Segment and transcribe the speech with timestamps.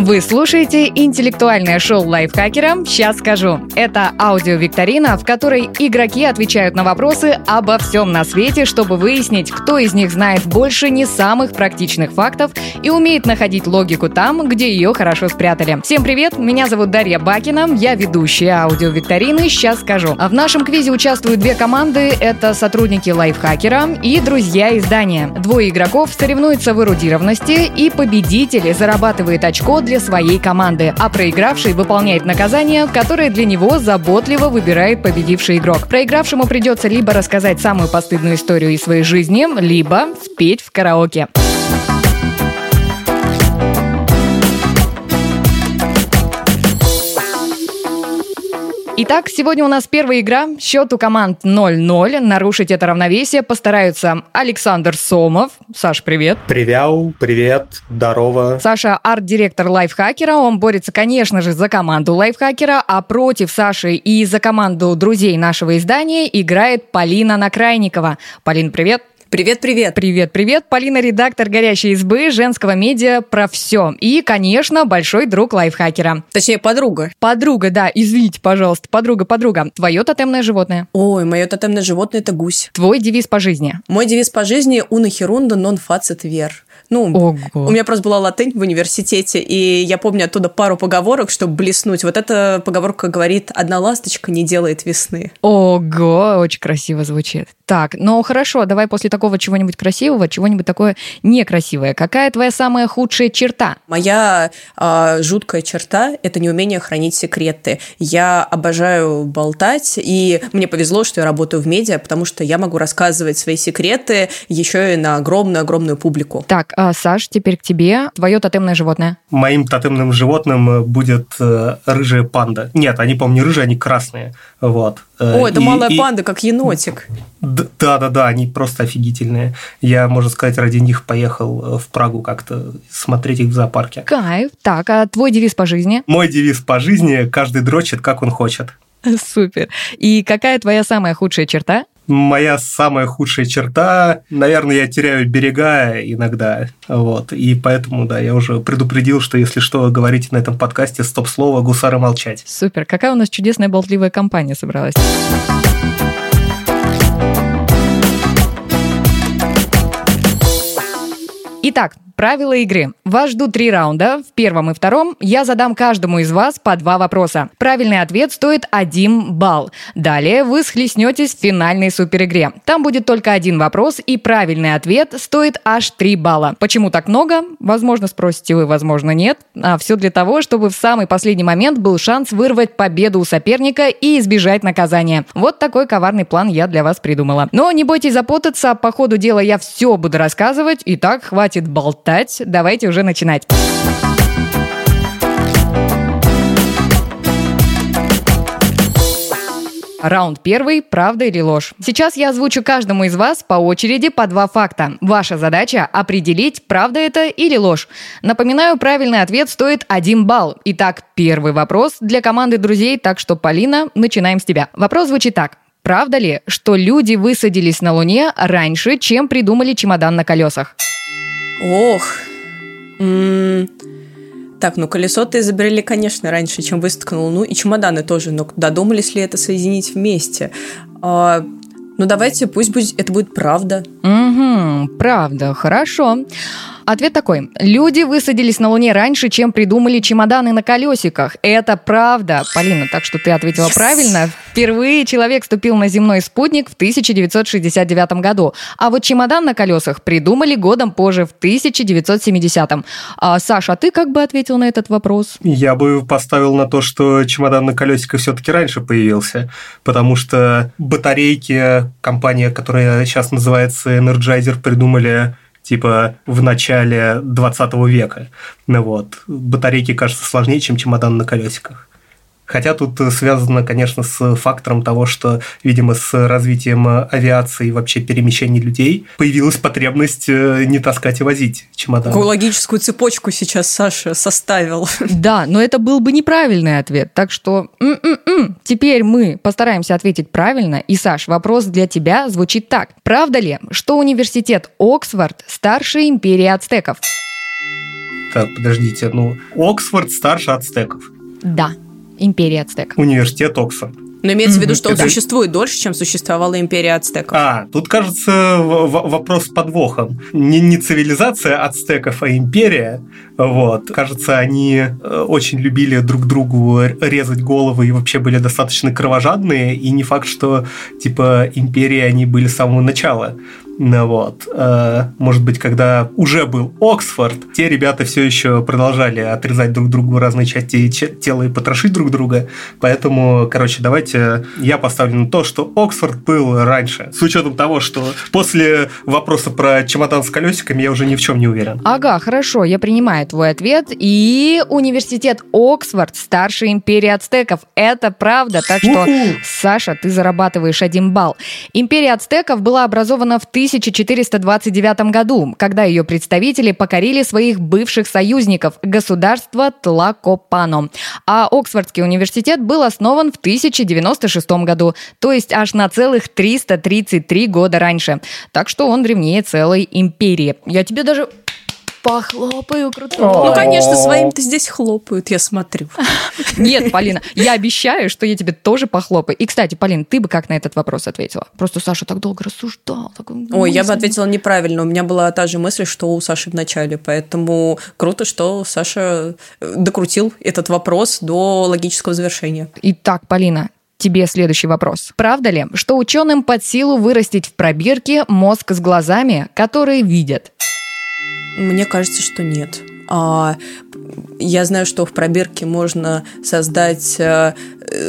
[0.00, 3.60] Вы слушаете интеллектуальное шоу лайфхакера «Сейчас скажу».
[3.76, 9.76] Это аудиовикторина, в которой игроки отвечают на вопросы обо всем на свете, чтобы выяснить, кто
[9.76, 12.52] из них знает больше не самых практичных фактов
[12.82, 15.78] и умеет находить логику там, где ее хорошо спрятали.
[15.84, 20.16] Всем привет, меня зовут Дарья Бакина, я ведущая аудиовикторины «Сейчас скажу».
[20.18, 25.26] А в нашем квизе участвуют две команды, это сотрудники лайфхакера и друзья издания.
[25.26, 32.24] Двое игроков соревнуются в эрудированности, и победитель зарабатывает очко для своей команды, а проигравший выполняет
[32.24, 35.88] наказание, которое для него заботливо выбирает победивший игрок.
[35.88, 41.28] Проигравшему придется либо рассказать самую постыдную историю из своей жизни, либо спеть в караоке.
[49.02, 50.46] Итак, сегодня у нас первая игра.
[50.58, 52.20] Счет у команд 0-0.
[52.20, 55.52] Нарушить это равновесие постараются Александр Сомов.
[55.74, 56.36] Саш, привет.
[56.46, 58.58] Привет, привет, здорово.
[58.62, 60.34] Саша арт-директор лайфхакера.
[60.34, 65.78] Он борется, конечно же, за команду лайфхакера, а против Саши и за команду друзей нашего
[65.78, 68.18] издания играет Полина Накрайникова.
[68.44, 69.02] Полин, привет.
[69.30, 69.94] Привет-привет.
[69.94, 70.64] Привет-привет.
[70.68, 73.94] Полина, редактор «Горящей избы», женского медиа про все.
[74.00, 76.24] И, конечно, большой друг лайфхакера.
[76.32, 77.12] Точнее, подруга.
[77.20, 78.88] Подруга, да, извините, пожалуйста.
[78.90, 79.70] Подруга-подруга.
[79.72, 80.88] Твое тотемное животное.
[80.92, 82.70] Ой, мое тотемное животное– это гусь.
[82.72, 83.78] Твой девиз по жизни.
[83.86, 86.64] Мой девиз по жизни– унахерунда нон фацит вер.
[86.88, 87.38] Ну, Ого.
[87.54, 92.02] у меня просто была латынь в университете, и я помню оттуда пару поговорок, чтобы блеснуть.
[92.02, 95.30] Вот эта поговорка говорит «одна ласточка не делает весны».
[95.40, 97.46] Ого, очень красиво звучит.
[97.70, 101.94] Так, ну хорошо, давай после такого чего-нибудь красивого, чего-нибудь такое некрасивое.
[101.94, 103.76] Какая твоя самая худшая черта?
[103.86, 107.78] Моя э, жуткая черта– это неумение хранить секреты.
[108.00, 112.76] Я обожаю болтать, и мне повезло, что я работаю в медиа, потому что я могу
[112.76, 116.44] рассказывать свои секреты еще и на огромную-огромную публику.
[116.48, 118.10] Так, а, Саш, теперь к тебе.
[118.16, 119.18] Твое тотемное животное.
[119.30, 122.72] Моим тотемным животным э, будет э, рыжая панда.
[122.74, 124.34] Нет, они, по-моему, не рыжие, они красные.
[124.60, 124.98] Вот.
[125.20, 125.96] Э, О, это и, малая и...
[125.96, 127.06] панда, как енотик.
[127.78, 129.54] Да-да-да, они просто офигительные.
[129.80, 134.02] Я, можно сказать, ради них поехал в Прагу как-то смотреть их в зоопарке.
[134.02, 134.50] Кайф.
[134.62, 136.02] Так, а твой девиз по жизни?
[136.06, 138.74] Мой девиз по жизни– каждый дрочит, как он хочет.
[139.32, 139.68] Супер.
[139.98, 141.84] И какая твоя самая худшая черта?
[142.10, 148.60] моя самая худшая черта, наверное, я теряю берега иногда, вот, и поэтому, да, я уже
[148.60, 152.42] предупредил, что если что говорите на этом подкасте, стоп-слово, гусары молчать.
[152.46, 154.94] Супер, какая у нас чудесная болтливая компания собралась.
[161.62, 162.92] Итак, Правила игры.
[163.06, 164.18] Вас ждут три раунда.
[164.18, 167.48] В первом и втором я задам каждому из вас по два вопроса.
[167.56, 169.70] Правильный ответ стоит один балл.
[169.94, 172.52] Далее вы схлестнетесь в финальной суперигре.
[172.66, 176.56] Там будет только один вопрос, и правильный ответ стоит аж три балла.
[176.58, 177.40] Почему так много?
[177.58, 179.38] Возможно, спросите вы, возможно, нет.
[179.58, 183.88] А все для того, чтобы в самый последний момент был шанс вырвать победу у соперника
[183.88, 185.24] и избежать наказания.
[185.32, 187.48] Вот такой коварный план я для вас придумала.
[187.52, 190.82] Но не бойтесь запутаться, по ходу дела я все буду рассказывать.
[190.84, 192.42] Итак, хватит болтать болтать.
[192.44, 193.46] Давайте уже начинать.
[200.02, 201.74] Раунд первый– правда или ложь.
[201.78, 204.94] Сейчас я озвучу каждому из вас по очереди по два факта.
[205.02, 207.86] Ваша задача– определить, правда это или ложь.
[208.22, 210.56] Напоминаю, правильный ответ стоит один балл.
[210.64, 214.70] Итак, первый вопрос для команды друзей, так что, Полина, начинаем с тебя.
[214.72, 215.58] Вопрос звучит так.
[215.82, 220.76] Правда ли, что люди высадились на Луне раньше, чем придумали чемодан на колесах?
[221.62, 222.02] Ох.
[222.98, 223.68] М-м-
[224.60, 229.14] так, ну колесо-то изобрели, конечно, раньше, чем высадка на Луну, и чемоданы тоже, но додумались
[229.14, 230.50] ли это соединить вместе?
[231.00, 231.44] А,
[231.96, 233.82] ну давайте, пусть будет, это будет правда.
[234.02, 236.24] Угу, правда, хорошо.
[236.84, 237.50] Ответ такой.
[237.58, 241.36] Люди высадились на Луне раньше, чем придумали чемоданы на колесиках.
[241.42, 242.42] Это правда.
[242.54, 243.74] Полина, так что ты ответила yes.
[243.74, 244.30] правильно.
[244.50, 248.54] Впервые человек ступил на земной спутник в 1969 году.
[248.78, 252.70] А вот чемодан на колесах придумали годом позже, в 1970.
[253.16, 255.38] А, Саша, а ты как бы ответил на этот вопрос?
[255.42, 259.50] Я бы поставил на то, что чемодан на колесиках все-таки раньше появился,
[259.84, 268.28] потому что батарейки, компания, которая сейчас называется Energizer, придумали типа в начале 20 века.
[268.66, 269.22] Ну вот.
[269.26, 271.89] Батарейки кажется сложнее, чем чемодан на колесиках.
[272.50, 278.58] Хотя тут связано, конечно, с фактором того, что, видимо, с развитием авиации и вообще перемещения
[278.58, 282.12] людей появилась потребность э, не таскать и возить чемодан.
[282.12, 284.88] Какую логическую цепочку сейчас Саша составил.
[285.20, 287.12] Да, но это был бы неправильный ответ.
[287.14, 288.56] Так что м-м-м.
[288.64, 290.76] теперь мы постараемся ответить правильно.
[290.76, 292.90] И, Саш, вопрос для тебя звучит так.
[293.02, 296.98] Правда ли, что университет Оксфорд старше империи ацтеков?
[298.32, 301.02] Так, подождите, ну, Оксфорд старше ацтеков.
[301.42, 301.72] Да,
[302.20, 302.98] империя ацтеков.
[302.98, 303.94] Университет Оксфорд.
[304.22, 307.32] Но имеется в виду, что он Это- существует дольше, чем существовала империя ацтеков.
[307.32, 310.20] А, тут, кажется, вопрос с подвохом.
[310.34, 313.00] Не, не цивилизация ацтеков, а империя.
[313.38, 313.90] Вот.
[313.90, 319.74] Кажется, они э, очень любили друг другу резать головы и вообще были достаточно кровожадные.
[319.74, 320.66] И не факт, что,
[321.02, 323.36] типа, империи они были с самого начала.
[323.82, 324.46] Ну вот.
[324.52, 330.18] Э, Может быть, когда уже был Оксфорд, те ребята все еще продолжали отрезать друг другу
[330.18, 332.46] разные части тела и потрошить друг друга.
[332.78, 337.08] Поэтому, короче, давайте я поставлю на то, что Оксфорд был раньше.
[337.14, 341.38] С учетом того, что после вопроса про чемодан с колесиками я уже ни в чем
[341.38, 341.80] не уверен.
[341.82, 343.86] Ага, хорошо, я принимаю твой ответ.
[343.90, 347.60] И университет Оксфорд старше империи ацтеков.
[347.74, 349.38] Это правда, так что, Уху!
[349.42, 351.38] Саша, ты зарабатываешь один балл.
[351.72, 359.70] Империя ацтеков была образована в 1429 году, когда ее представители покорили своих бывших союзников, государство
[359.70, 360.90] Тлакопано.
[361.26, 367.78] А Оксфордский университет был основан в 1096 году, то есть аж на целых 333 года
[367.78, 368.20] раньше.
[368.52, 370.56] Так что он древнее целой империи.
[370.66, 371.28] Я тебе даже
[372.02, 373.16] похлопаю круто.
[373.18, 375.88] Ну, конечно, своим-то здесь хлопают, я смотрю.
[376.56, 379.36] Нет, Полина, я обещаю, что я тебе тоже похлопаю.
[379.36, 381.48] И, кстати, Полин, ты бы как на этот вопрос ответила?
[381.58, 383.12] Просто Саша так долго рассуждал.
[383.16, 384.82] такой Ой, я бы ответила неправильно.
[384.82, 386.98] У меня была та же мысль, что у Саши в начале.
[386.98, 392.70] Поэтому круто, что Саша э, докрутил этот вопрос до логического завершения.
[392.82, 395.12] Итак, Полина, тебе следующий вопрос.
[395.16, 400.52] Правда ли, что ученым под силу вырастить в пробирке мозг с глазами, которые видят?
[401.60, 402.80] Мне кажется, что нет.
[403.06, 403.56] А,
[404.38, 407.54] я знаю, что в пробирке можно создать э,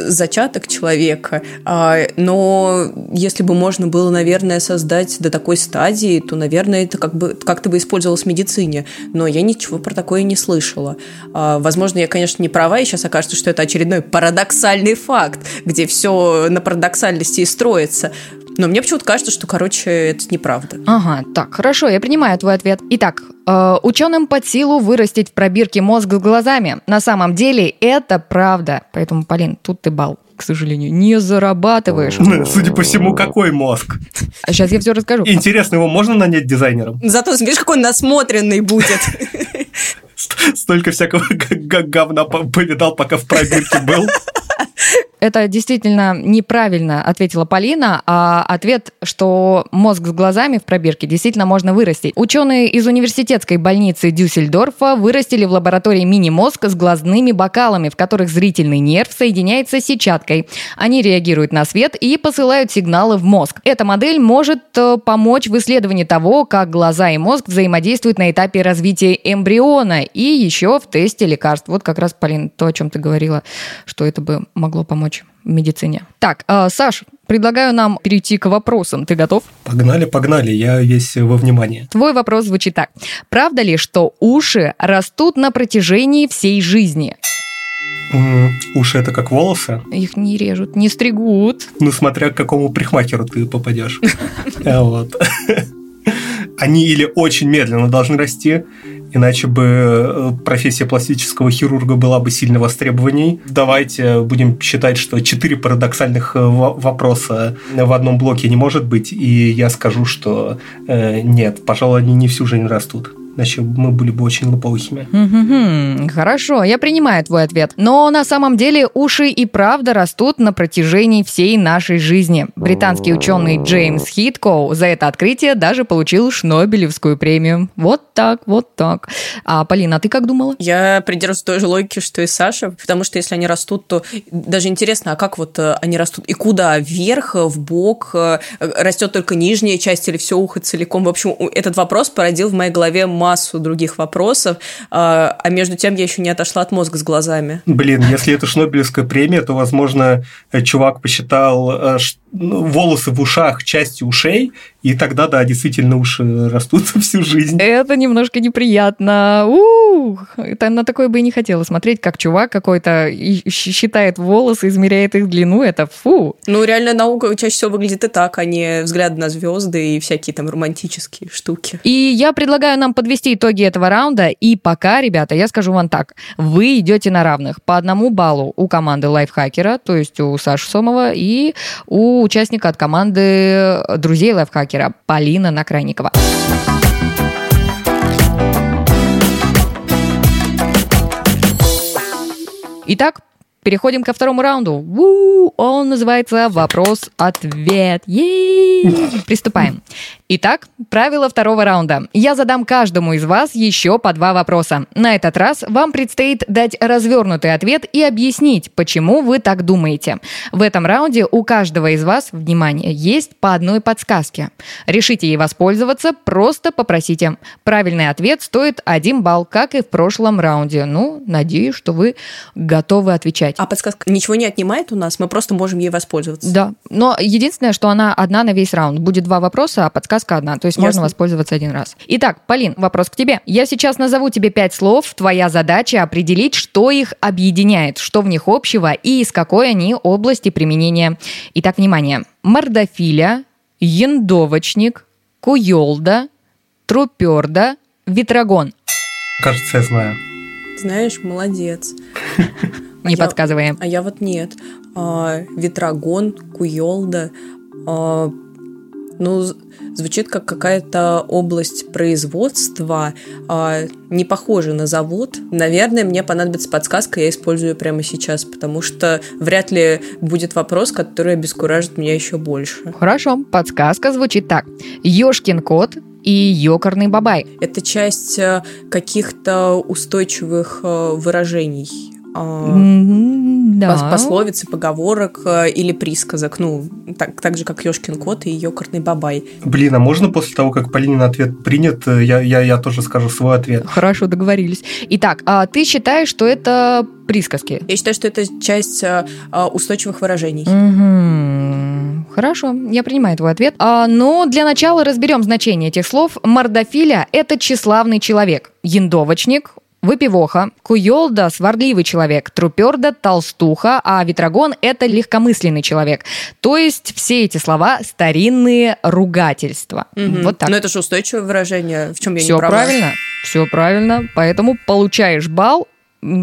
[0.08, 6.84] зачаток человека, а, но если бы можно было, наверное, создать до такой стадии, то, наверное,
[6.84, 8.86] это как бы как-то бы использовалось в медицине.
[9.12, 10.96] Но я ничего про такое не слышала.
[11.34, 15.86] А, возможно, я, конечно, не права, и сейчас окажется, что это очередной парадоксальный факт, где
[15.86, 18.12] все на парадоксальности и строится.
[18.58, 20.78] Но мне почему-то кажется, что, короче, это неправда.
[20.86, 22.80] Ага, так, хорошо, я принимаю твой ответ.
[22.90, 26.80] Итак, э, ученым под силу вырастить в пробирке мозг с глазами.
[26.86, 28.82] На самом деле это правда.
[28.92, 32.16] Поэтому, Полин, тут ты бал, к сожалению, не зарабатываешь.
[32.48, 33.96] Судя по всему, какой мозг?
[34.42, 35.24] А сейчас я все расскажу.
[35.26, 37.00] Интересно, его можно нанять дизайнером?
[37.02, 39.00] Зато, смотришь, какой он насмотренный будет.
[40.16, 44.06] Ст- Столько всякого говна по- повидал, пока в пробирке был.
[45.22, 51.72] Это действительно неправильно ответила Полина, а ответ, что мозг с глазами в пробирке действительно можно
[51.72, 52.12] вырастить.
[52.16, 58.80] Ученые из университетской больницы Дюссельдорфа вырастили в лаборатории мини-мозг с глазными бокалами, в которых зрительный
[58.80, 60.48] нерв соединяется с сетчаткой.
[60.76, 63.60] Они реагируют на свет и посылают сигналы в мозг.
[63.62, 68.62] Эта модель может э, помочь в исследовании того, как глаза и мозг взаимодействуют на этапе
[68.62, 71.68] развития эмбриона и еще в тесте лекарств.
[71.68, 73.44] Вот как раз, Полин, то, о чем ты говорила,
[73.84, 76.02] что это бы могло помочь в медицине.
[76.18, 79.06] Так, э, Саш, предлагаю нам перейти к вопросам.
[79.06, 79.42] Ты готов?
[79.64, 81.88] Погнали, погнали, я весь во внимании.
[81.90, 82.90] Твой вопрос звучит так.
[83.28, 87.16] Правда ли, что уши растут на протяжении всей жизни?
[88.74, 89.80] Уши это как волосы?
[89.90, 91.68] Их не режут, не стригут.
[91.80, 94.00] Ну, смотря к какому парикмахеру ты попадешь.
[94.64, 95.14] А Вот.
[96.62, 98.62] Они или очень медленно должны расти,
[99.12, 103.40] иначе бы э, профессия пластического хирурга была бы сильно востребованней.
[103.46, 109.12] Давайте будем считать, что четыре парадоксальных э, во- вопроса в одном блоке не может быть,
[109.12, 113.12] и я скажу, что э, нет, пожалуй, они не всю жизнь растут.
[113.36, 116.08] Иначе мы были бы очень лопоухими.
[116.08, 117.72] Хорошо, я принимаю твой ответ.
[117.76, 122.46] Но на самом деле уши и правда растут на протяжении всей нашей жизни.
[122.56, 127.68] Британский ученый Джеймс Хиткоу за это открытие даже получил Шнобелевскую премию.
[127.76, 129.08] Вот так, вот так.
[129.44, 130.54] А, Полина, а ты как думала?
[130.58, 134.68] Я придерживаюсь той же логики, что и Саша, потому что если они растут, то даже
[134.68, 136.78] интересно, а как вот э, они растут и куда?
[136.78, 141.04] Вверх, э, в бок, э, растет только нижняя часть или все ухо целиком?
[141.04, 144.56] В общем, этот вопрос породил в моей голове массу других вопросов,
[144.90, 147.60] а а между тем я еще не отошла от мозга с глазами.
[147.66, 153.20] Блин, если это Шнобелевская премия, то, возможно, э, чувак посчитал э, ш- ну, волосы в
[153.20, 157.58] ушах частью ушей, и тогда, да, действительно уши растут всю жизнь.
[157.60, 159.46] Это немножко неприятно.
[159.46, 163.10] Ух, это на такое бы и не хотела смотреть, как чувак какой-то
[163.48, 165.62] считает волосы, измеряет их длину.
[165.62, 166.36] Это фу.
[166.46, 170.34] Ну, реальная наука чаще всего выглядит и так, а не взгляд на звезды и всякие
[170.34, 171.80] там романтические штуки.
[171.84, 174.28] И я предлагаю нам подвести итоги этого раунда.
[174.28, 176.14] И пока, ребята, я скажу вам так.
[176.38, 177.62] Вы идете на равных.
[177.62, 181.54] По одному баллу у команды лайфхакера, то есть у Саши Сомова, и
[181.86, 186.10] у участника от команды э, друзей лайфхакера Полина Накрайникова.
[192.86, 193.20] Итак,
[193.62, 194.72] переходим ко второму раунду.
[194.72, 198.02] У-у-у, он называется «Вопрос-ответ».
[199.26, 199.82] Приступаем.
[200.34, 202.08] Итак, правило второго раунда.
[202.14, 204.86] Я задам каждому из вас еще по два вопроса.
[204.94, 210.20] На этот раз вам предстоит дать развернутый ответ и объяснить, почему вы так думаете.
[210.50, 214.48] В этом раунде у каждого из вас, внимание, есть по одной подсказке.
[214.86, 217.36] Решите ей воспользоваться, просто попросите.
[217.62, 220.86] Правильный ответ стоит один балл, как и в прошлом раунде.
[220.86, 222.16] Ну, надеюсь, что вы
[222.54, 223.56] готовы отвечать.
[223.58, 226.50] А подсказка ничего не отнимает у нас, мы просто можем ей воспользоваться.
[226.50, 228.98] Да, но единственное, что она одна на весь раунд.
[228.98, 230.86] Будет два вопроса, а подсказка подсказка одна, то есть Ясно.
[230.86, 231.96] можно воспользоваться один раз.
[232.08, 233.40] Итак, Полин, вопрос к тебе.
[233.46, 235.14] Я сейчас назову тебе пять слов.
[235.14, 240.50] Твоя задача определить, что их объединяет, что в них общего и из какой они области
[240.50, 241.18] применения.
[241.54, 242.22] Итак, внимание.
[242.42, 243.44] Мордофиля,
[243.80, 245.06] яндовочник,
[245.40, 246.28] куйолда,
[246.86, 247.76] труперда,
[248.06, 248.72] ветрогон.
[249.42, 250.16] Кажется, я знаю.
[250.80, 251.92] Знаешь, молодец.
[253.04, 253.76] Не а подсказываем.
[253.80, 254.52] А я вот нет.
[254.94, 257.32] А, ветрогон, куйолда.
[259.18, 259.44] Ну,
[259.94, 263.14] звучит как какая-то область производства,
[263.48, 265.38] а, не похоже на завод.
[265.50, 271.34] Наверное, мне понадобится подсказка, я использую прямо сейчас, потому что вряд ли будет вопрос, который
[271.34, 272.92] обескуражит меня еще больше.
[272.98, 274.66] Хорошо, подсказка звучит так.
[275.02, 277.46] Ёшкин кот и ёкарный бабай.
[277.60, 282.12] Это часть э, каких-то устойчивых э, выражений.
[282.34, 284.10] Mm-hmm, да.
[284.10, 286.58] пословицы, поговорок э, или присказок.
[286.58, 289.44] Ну, так, так же, как Ёшкин кот и ёкарный бабай.
[289.64, 293.28] Блин, а можно после того, как Полинин ответ принят, э, я, я, я тоже скажу
[293.28, 293.84] свой ответ?
[293.86, 294.82] Хорошо, договорились.
[295.10, 297.82] Итак, а ты считаешь, что это присказки?
[297.88, 299.26] Я считаю, что это часть а,
[299.68, 300.64] устойчивых выражений.
[300.64, 302.34] Угу.
[302.34, 303.74] Хорошо, я принимаю твой ответ.
[303.78, 306.38] А, но для начала разберем значение этих слов.
[306.42, 308.72] Мордофиля– это тщеславный человек.
[308.82, 316.24] Яндовочник Выпивоха, Куйолда– сварливый человек, Труперда– толстуха, а Ветрогон– это легкомысленный человек.
[316.60, 320.06] То есть все эти слова– старинные ругательства.
[320.16, 320.42] Угу.
[320.42, 320.70] Вот так.
[320.70, 322.72] Но это же устойчивое выражение, в чем я все не права.
[322.72, 323.12] правильно,
[323.44, 324.28] все правильно.
[324.34, 325.86] Поэтому получаешь балл,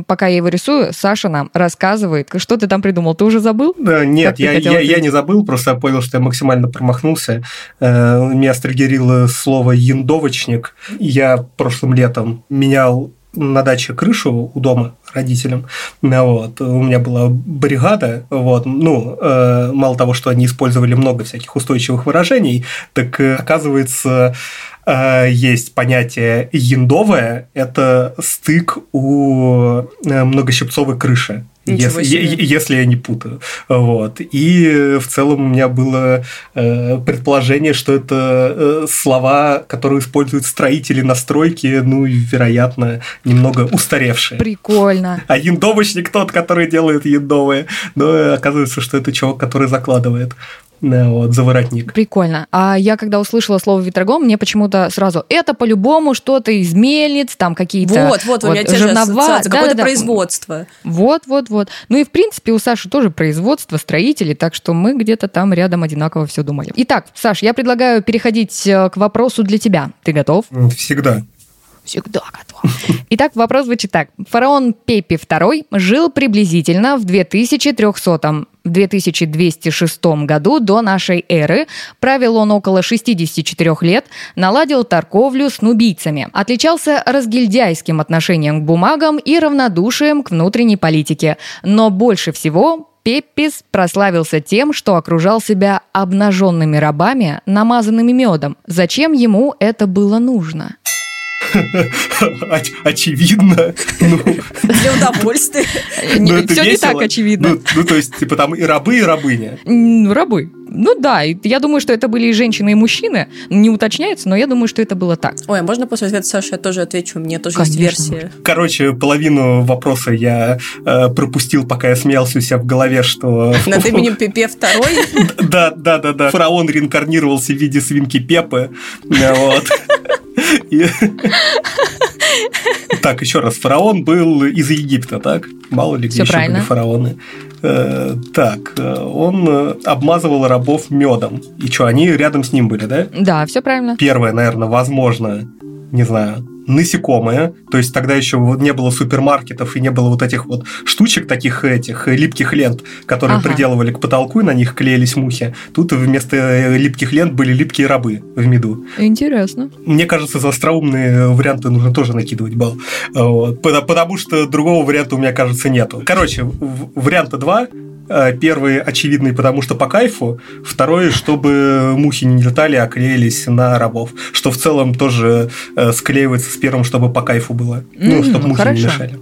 [0.07, 2.29] пока я его рисую, Саша нам рассказывает.
[2.37, 3.15] Что ты там придумал?
[3.15, 3.75] Ты уже забыл?
[3.77, 7.43] Да, нет, я, я, я не забыл, просто понял, что я максимально промахнулся.
[7.79, 10.75] Э, меня стригерило слово «яндовочник».
[10.99, 15.67] Я прошлым летом менял на даче крышу у дома родителям.
[16.01, 16.61] Вот.
[16.61, 18.25] У меня была бригада.
[18.29, 18.65] Вот.
[18.65, 24.35] Ну, э, мало того, что они использовали много всяких устойчивых выражений, так э, оказывается,
[24.85, 27.49] э, есть понятие яндовое.
[27.53, 31.45] Это стык у э, многощипцовой крыши
[31.75, 33.41] если, если я не путаю.
[33.67, 34.19] Вот.
[34.19, 36.23] И в целом у меня было
[36.55, 43.61] э, предположение, что это э, слова, которые используют строители на стройке, ну и, вероятно, немного
[43.71, 44.39] устаревшие.
[44.39, 45.23] Прикольно.
[45.27, 47.67] А яндовочник тот, который делает яндовые.
[47.95, 50.33] Но оказывается, что это чувак, который закладывает.
[50.81, 51.93] Да, вот, заворотник.
[51.93, 52.47] Прикольно.
[52.51, 57.55] А я когда услышала слово ветрогон, мне почему-то сразу это по-любому что-то из мельниц, там
[57.55, 60.67] какие-то Вот, вот, вот у меня те же да, какое-то да, производство.
[60.83, 61.69] Вот, вот, вот.
[61.89, 65.83] Ну и в принципе у Саши тоже производство, строители, так что мы где-то там рядом
[65.83, 66.71] одинаково все думали.
[66.75, 69.91] Итак, Саш, я предлагаю переходить э, к вопросу для тебя.
[70.03, 70.45] Ты готов?
[70.75, 71.23] Всегда.
[71.89, 72.71] Всегда готов.
[73.09, 74.09] Итак, вопрос звучит так.
[74.29, 81.65] Фараон Пепи II жил приблизительно в 2300 в 2206 году до нашей эры.
[81.99, 84.05] Правил он около 64 лет,
[84.35, 86.27] наладил торговлю с нубийцами.
[86.31, 91.37] Отличался разгильдяйским отношением к бумагам и равнодушием к внутренней политике.
[91.63, 98.57] Но больше всего Пеппис прославился тем, что окружал себя обнаженными рабами, намазанными медом.
[98.67, 100.75] Зачем ему это было нужно?
[102.83, 103.73] очевидно.
[103.99, 104.19] Ну,
[104.63, 105.65] Для удовольствия.
[106.17, 107.49] Ну, Все не так очевидно.
[107.49, 109.59] Ну, ну, то есть, типа, там и рабы, и рабыня.
[109.65, 110.51] Рабы.
[110.71, 113.27] Ну да, я думаю, что это были и женщины, и мужчины.
[113.49, 115.35] Не уточняется, но я думаю, что это было так.
[115.47, 117.19] Ой, а можно после ответа Саши я тоже отвечу?
[117.19, 117.79] Мне тоже Конечно.
[117.81, 118.31] есть версия.
[118.43, 123.55] Короче, половину вопроса я э, пропустил, пока я смеялся у себя в голове, что...
[123.65, 124.91] Над именем Пепе второй?
[125.41, 126.29] Да, да, да, да.
[126.29, 128.69] Фараон реинкарнировался в виде свинки Пепы.
[129.03, 129.65] Вот.
[133.01, 135.47] Так, еще раз, фараон был из Египта, так?
[135.69, 137.17] Мало ли где еще были фараоны.
[137.61, 141.41] Э, так, э, он обмазывал рабов медом.
[141.57, 143.07] И что, они рядом с ним были, да?
[143.17, 143.95] Да, все правильно.
[143.97, 145.47] Первое, наверное, возможно,
[145.91, 150.45] не знаю, насекомые, то есть тогда еще не было супермаркетов и не было вот этих
[150.45, 153.49] вот штучек таких этих липких лент, которые ага.
[153.49, 155.53] приделывали к потолку и на них клеились мухи.
[155.73, 158.85] Тут вместо липких лент были липкие рабы в меду.
[158.97, 159.69] Интересно.
[159.85, 162.77] Мне кажется, за остроумные варианты нужно тоже накидывать балл.
[163.13, 163.61] Вот.
[163.61, 166.01] Потому что другого варианта у меня, кажется, нету.
[166.05, 166.43] Короче,
[166.95, 167.98] варианта два Э,
[168.39, 170.39] первый очевидный, потому что по кайфу.
[170.63, 174.11] Второй, чтобы мухи не летали, а клеились на рабов.
[174.31, 177.83] Что в целом тоже э, склеивается с первым, чтобы по кайфу было.
[177.95, 178.79] Ну, чтобы мухи хорошо.
[178.79, 179.19] не мешали.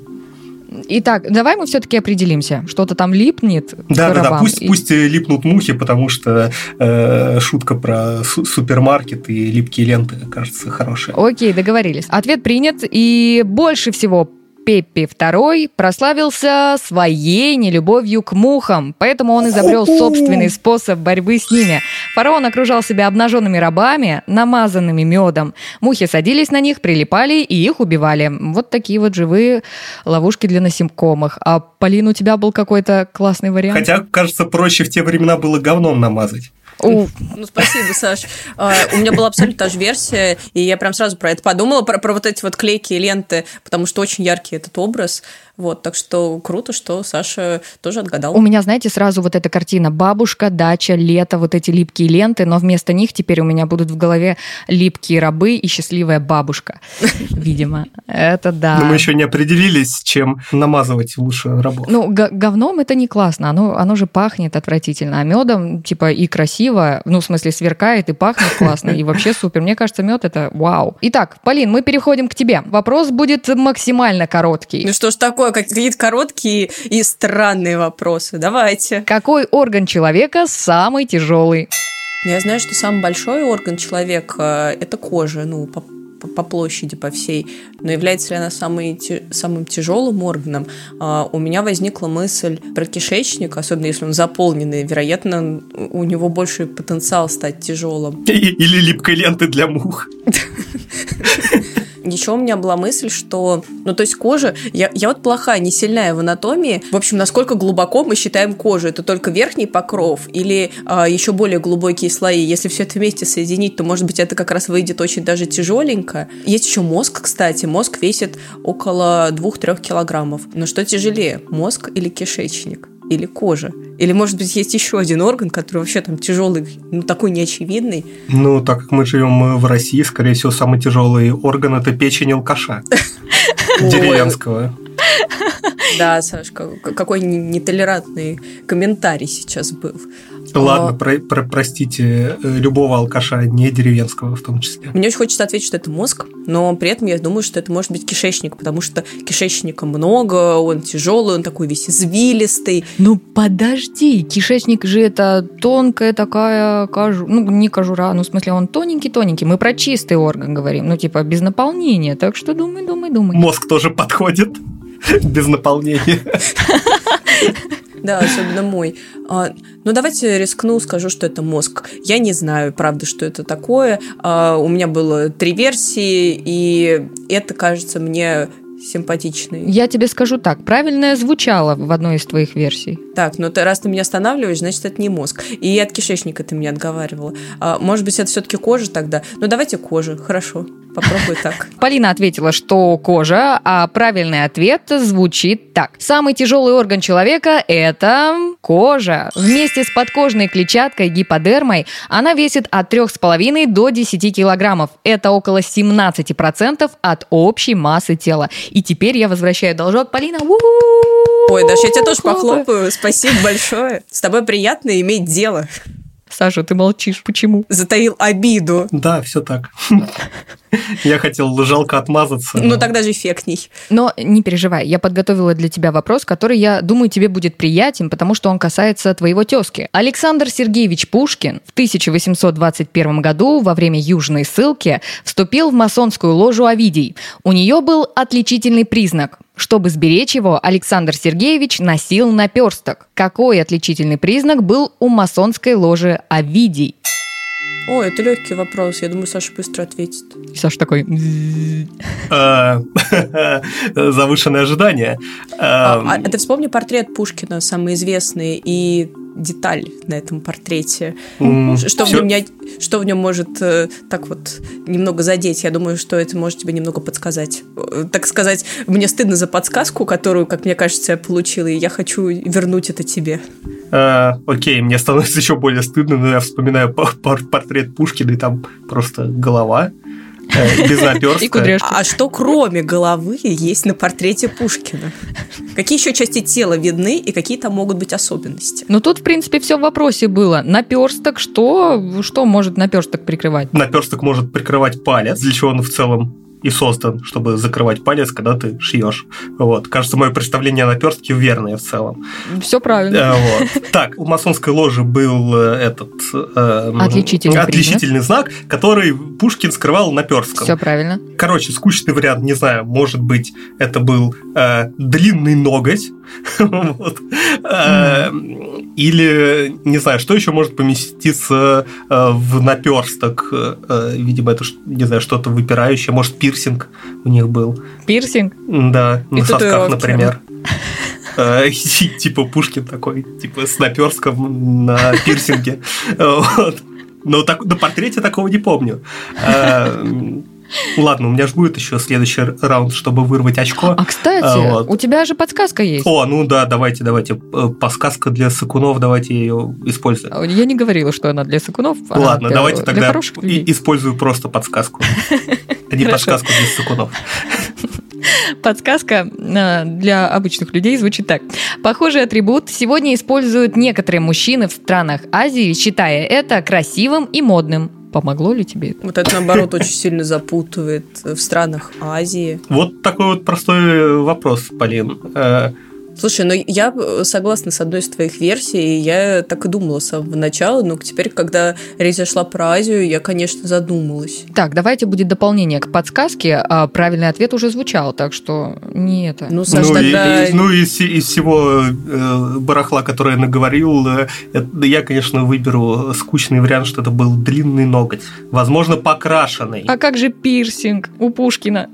[0.90, 2.64] Итак, давай мы все-таки определимся.
[2.68, 3.74] Что-то там липнет.
[3.90, 4.38] Да, да, да.
[4.40, 4.68] Пусть, и...
[4.68, 11.16] пусть липнут мухи, потому что э, шутка про су- супермаркет и липкие ленты, кажется, хорошая.
[11.16, 12.06] Окей, договорились.
[12.10, 12.78] Ответ принят.
[12.90, 14.30] И больше всего
[14.68, 21.80] Пеппи II прославился своей нелюбовью к мухам, поэтому он изобрел собственный способ борьбы с ними.
[22.16, 25.54] Фараон окружал себя обнаженными рабами, намазанными медом.
[25.80, 28.30] Мухи садились на них, прилипали и их убивали.
[28.30, 29.64] Вот такие вот живые
[30.04, 31.38] ловушки для насекомых.
[31.40, 33.80] А, Полин, у тебя был какой-то классный вариант?
[33.80, 36.52] Хотя, кажется, проще в те времена было говном намазать.
[36.84, 37.08] Ну,
[37.46, 38.26] спасибо, Саш.
[38.56, 41.82] А, у меня была абсолютно та же версия, и я прям сразу про это подумала,
[41.82, 45.24] про, про вот эти вот клейки и ленты, потому что очень яркий этот образ.
[45.58, 48.38] Вот, так что круто, что Саша тоже отгадал.
[48.38, 52.60] У меня, знаете, сразу вот эта картина бабушка, дача, лето, вот эти липкие ленты, но
[52.60, 56.80] вместо них теперь у меня будут в голове липкие рабы и счастливая бабушка.
[57.32, 58.78] Видимо, это да.
[58.80, 61.90] Но мы еще не определились, чем намазывать лучше работу.
[61.90, 66.67] Ну, говном это не классно, оно, оно же пахнет отвратительно, а медом, типа, и красиво,
[67.06, 69.62] ну, в смысле, сверкает и пахнет классно, и вообще супер.
[69.62, 70.98] Мне кажется, мед это вау.
[71.02, 72.64] Итак, Полин, мы переходим к тебе.
[72.66, 74.86] Вопрос будет максимально короткий.
[74.86, 75.52] Ну что ж такое?
[75.52, 78.38] какие-то короткие и странные вопросы.
[78.38, 79.02] Давайте.
[79.02, 81.70] Какой орган человека самый тяжелый?
[82.26, 85.84] Я знаю, что самый большой орган человека– это кожа, ну, по,
[86.28, 87.48] по площади, по всей.
[87.82, 89.00] Но является ли она самый,
[89.32, 90.68] самым тяжелым органом?
[91.00, 94.84] А, у меня возникла мысль про кишечник, особенно если он заполненный.
[94.84, 98.24] Вероятно, у него больше потенциал стать тяжелым.
[98.28, 100.08] Или липкой ленты для мух.
[102.10, 105.72] Еще у меня была мысль, что, ну, то есть кожа, я, я вот плохая, не
[105.72, 106.82] сильная в анатомии.
[106.92, 108.88] В общем, насколько глубоко мы считаем кожу?
[108.88, 112.40] Это только верхний покров или а, еще более глубокие слои?
[112.40, 116.28] Если все это вместе соединить, то, может быть, это как раз выйдет очень даже тяжеленько.
[116.46, 117.66] Есть еще мозг, кстати.
[117.66, 120.42] Мозг весит около 2-3 килограммов.
[120.54, 122.90] Но что тяжелее, мозг или кишечник?
[123.10, 123.72] Или кожа?
[123.98, 128.06] Или, может быть, есть еще один орган, который вообще там тяжелый, ну, такой неочевидный?
[128.28, 132.84] Ну, так как мы живем в России, скорее всего, самый тяжелый орган– это печень алкаша
[133.82, 134.74] деревенского.
[135.98, 139.96] Да, Сашка, какой нетолерантный комментарий сейчас был.
[140.54, 144.90] Ладно, про, про, простите, э, любого алкаша, не деревенского в том числе.
[144.94, 147.92] Мне очень хочется ответить, что это мозг, но при этом я думаю, что это может
[147.92, 152.86] быть кишечник, потому что кишечника много, он тяжелый, он такой весь извилистый.
[152.98, 158.68] Ну подожди, кишечник же это тонкая такая кожура, ну не кожура, ну в смысле он
[158.68, 159.46] тоненький-тоненький.
[159.46, 163.38] Мы про чистый орган говорим, ну типа без наполнения, так что думай, думай, думай.
[163.38, 164.50] Мозг тоже подходит
[165.24, 166.20] без наполнения.
[168.04, 168.96] Да, особенно мой.
[169.28, 171.90] А, ну, давайте рискну, скажу, что это мозг.
[172.06, 174.00] Я не знаю, правда, что это такое.
[174.20, 178.48] А, у меня было три версии, и это кажется мне
[178.80, 179.70] симпатичный.
[179.70, 183.00] Я тебе скажу так, правильное звучало в одной из твоих версий.
[183.16, 185.44] Так, ну ты, раз ты меня останавливаешь, значит, это не мозг.
[185.50, 187.34] И от кишечника ты меня отговаривала.
[187.60, 189.24] А, может быть, это все-таки кожа тогда?
[189.38, 190.66] Ну, давайте кожа, хорошо.
[190.98, 191.68] Попробуй так.
[191.80, 195.92] Полина ответила, что кожа, а правильный ответ звучит так.
[196.00, 199.30] Самый тяжелый орган человека– это кожа.
[199.36, 204.90] Вместе с подкожной клетчаткой гиподермой она весит от 3,5 до 10 килограммов.
[205.04, 208.50] Это около 17% от общей массы тела.
[208.70, 210.12] И теперь я возвращаю должок.
[210.12, 210.40] Полина,
[211.50, 212.92] Ой, Даша, я тебя тоже похлопаю.
[212.92, 214.04] Спасибо большое.
[214.12, 215.68] С тобой приятно иметь дело.
[216.30, 217.24] Саша, ты молчишь.
[217.24, 217.66] Почему?
[217.70, 218.88] Затаил обиду.
[218.92, 219.70] Да, все так.
[221.04, 222.58] Я хотел жалко отмазаться.
[222.58, 223.70] Ну, тогда же эффектней.
[223.90, 228.36] Но не переживай, я подготовила для тебя вопрос, который, я думаю, тебе будет приятен, потому
[228.36, 229.88] что он касается твоего тезки.
[229.94, 237.16] Александр Сергеевич Пушкин в 1821 году во время Южной ссылки вступил в масонскую ложу Овидий.
[237.44, 243.10] У нее был отличительный признак чтобы сберечь его, Александр Сергеевич носил наперсток.
[243.14, 246.96] Какой отличительный признак был у масонской ложи Овидий?
[247.88, 249.02] О, это легкий вопрос.
[249.02, 250.26] Я думаю, Саша быстро ответит.
[250.56, 251.06] Саша такой...
[252.30, 252.82] А,
[253.96, 255.18] завышенное ожидание.
[255.58, 261.16] А, а ты вспомни портрет Пушкина, самый известный, и деталь на этом портрете.
[261.40, 262.48] М, Что в, всё- нем, не-
[262.80, 265.64] что в нем может э, так вот немного задеть?
[265.64, 267.64] Я думаю, что это может тебе немного подсказать.
[267.76, 271.90] Э, Так сказать, мне стыдно за подсказку, которую, как мне кажется, я получила, и я
[271.90, 273.40] хочу вернуть это тебе.
[273.92, 278.36] Э, окей, мне становится еще более стыдно, но я вспоминаю по- пор- портрет Пушкина, и
[278.38, 279.92] там просто голова
[280.90, 281.46] без наперстка.
[281.46, 281.88] И кудряшки.
[281.90, 285.12] А что кроме головы есть на портрете Пушкина?
[285.76, 288.86] Какие еще части тела видны и какие там могут быть особенности?
[288.88, 290.62] Ну тут, в принципе, все в вопросе было.
[290.64, 293.74] Наперсток, что, что может наперсток прикрывать?
[293.74, 298.56] Наперсток может прикрывать палец, для чего он в целом и создан, чтобы закрывать палец, когда
[298.58, 299.26] ты шьешь.
[299.58, 299.88] Вот.
[299.88, 302.26] Кажется, мое представление о наперстке верное в целом.
[302.62, 303.18] Все правильно.
[303.18, 303.92] Э, вот.
[303.92, 310.66] Так, у масонской ложи был э, этот э, Отличительный отличительный знак, который Пушкин скрывал наперстком.
[310.66, 311.20] Все правильно.
[311.38, 316.10] Короче, скучный вариант, не знаю, может быть, это был э, длинный ноготь.
[316.60, 317.20] Вот.
[317.64, 318.30] Э,
[318.98, 323.54] Или, не знаю, что еще может поместиться в наперсток.
[324.14, 326.14] Видимо, это, не знаю, что-то выпирающее.
[326.14, 326.88] Может, пирсинг
[327.26, 327.80] у них был.
[328.06, 328.54] Пирсинг.
[328.92, 329.92] Да, на И сосках, татуировки.
[329.92, 330.40] например.
[331.68, 335.80] И Типа Пушкин такой, типа с наперстком на пирсинге.
[337.24, 339.02] Но на портрете такого не помню.
[339.46, 340.04] Э,
[340.98, 343.96] Ладно, у меня же будет еще следующий раунд, чтобы вырвать очко.
[343.98, 344.90] А, кстати, А, вот.
[344.90, 346.06] у тебя же подсказка есть.
[346.06, 347.36] О, ну да, давайте, давайте.
[347.36, 350.34] Подсказка для сыкунов, давайте ее использую.
[350.50, 351.98] Я не говорила, что она для сыкунов.
[352.10, 355.00] она Ладно, для- давайте для тогда и- использую просто подсказку.
[355.92, 357.12] Не подсказку для сыкунов.
[358.64, 361.42] Подсказка э, для обычных людей звучит так.
[361.84, 367.92] Похожий атрибут сегодня используют некоторые мужчины в странах Азии, считая это красивым и модным.
[368.12, 369.06] Помогло ли тебе это?
[369.06, 372.60] Вот это, наоборот, очень сильно запутывает в странах Азии.
[372.70, 375.20] Вот такой вот простой вопрос, Полин.
[376.20, 380.00] Слушай, ну я э, согласна с одной из твоих версий, и я так и думала
[380.00, 384.46] с самого начала, но теперь, когда речь зашла про Азию, я, конечно, задумалась.
[384.56, 386.56] Так, давайте будет дополнение к подсказке.
[386.56, 389.48] А правильный ответ уже звучал, так что не это.
[389.52, 390.46] Ну, Саш, ну, и- тогда...
[390.46, 396.14] и- ну, из, из всего э, барахла, которое я наговорил, э, это- я, конечно, выберу
[396.16, 398.22] скучный вариант, что это был длинный ноготь.
[398.52, 399.84] Возможно, покрашенный.
[399.88, 401.90] А как же пирсинг у Пушкина?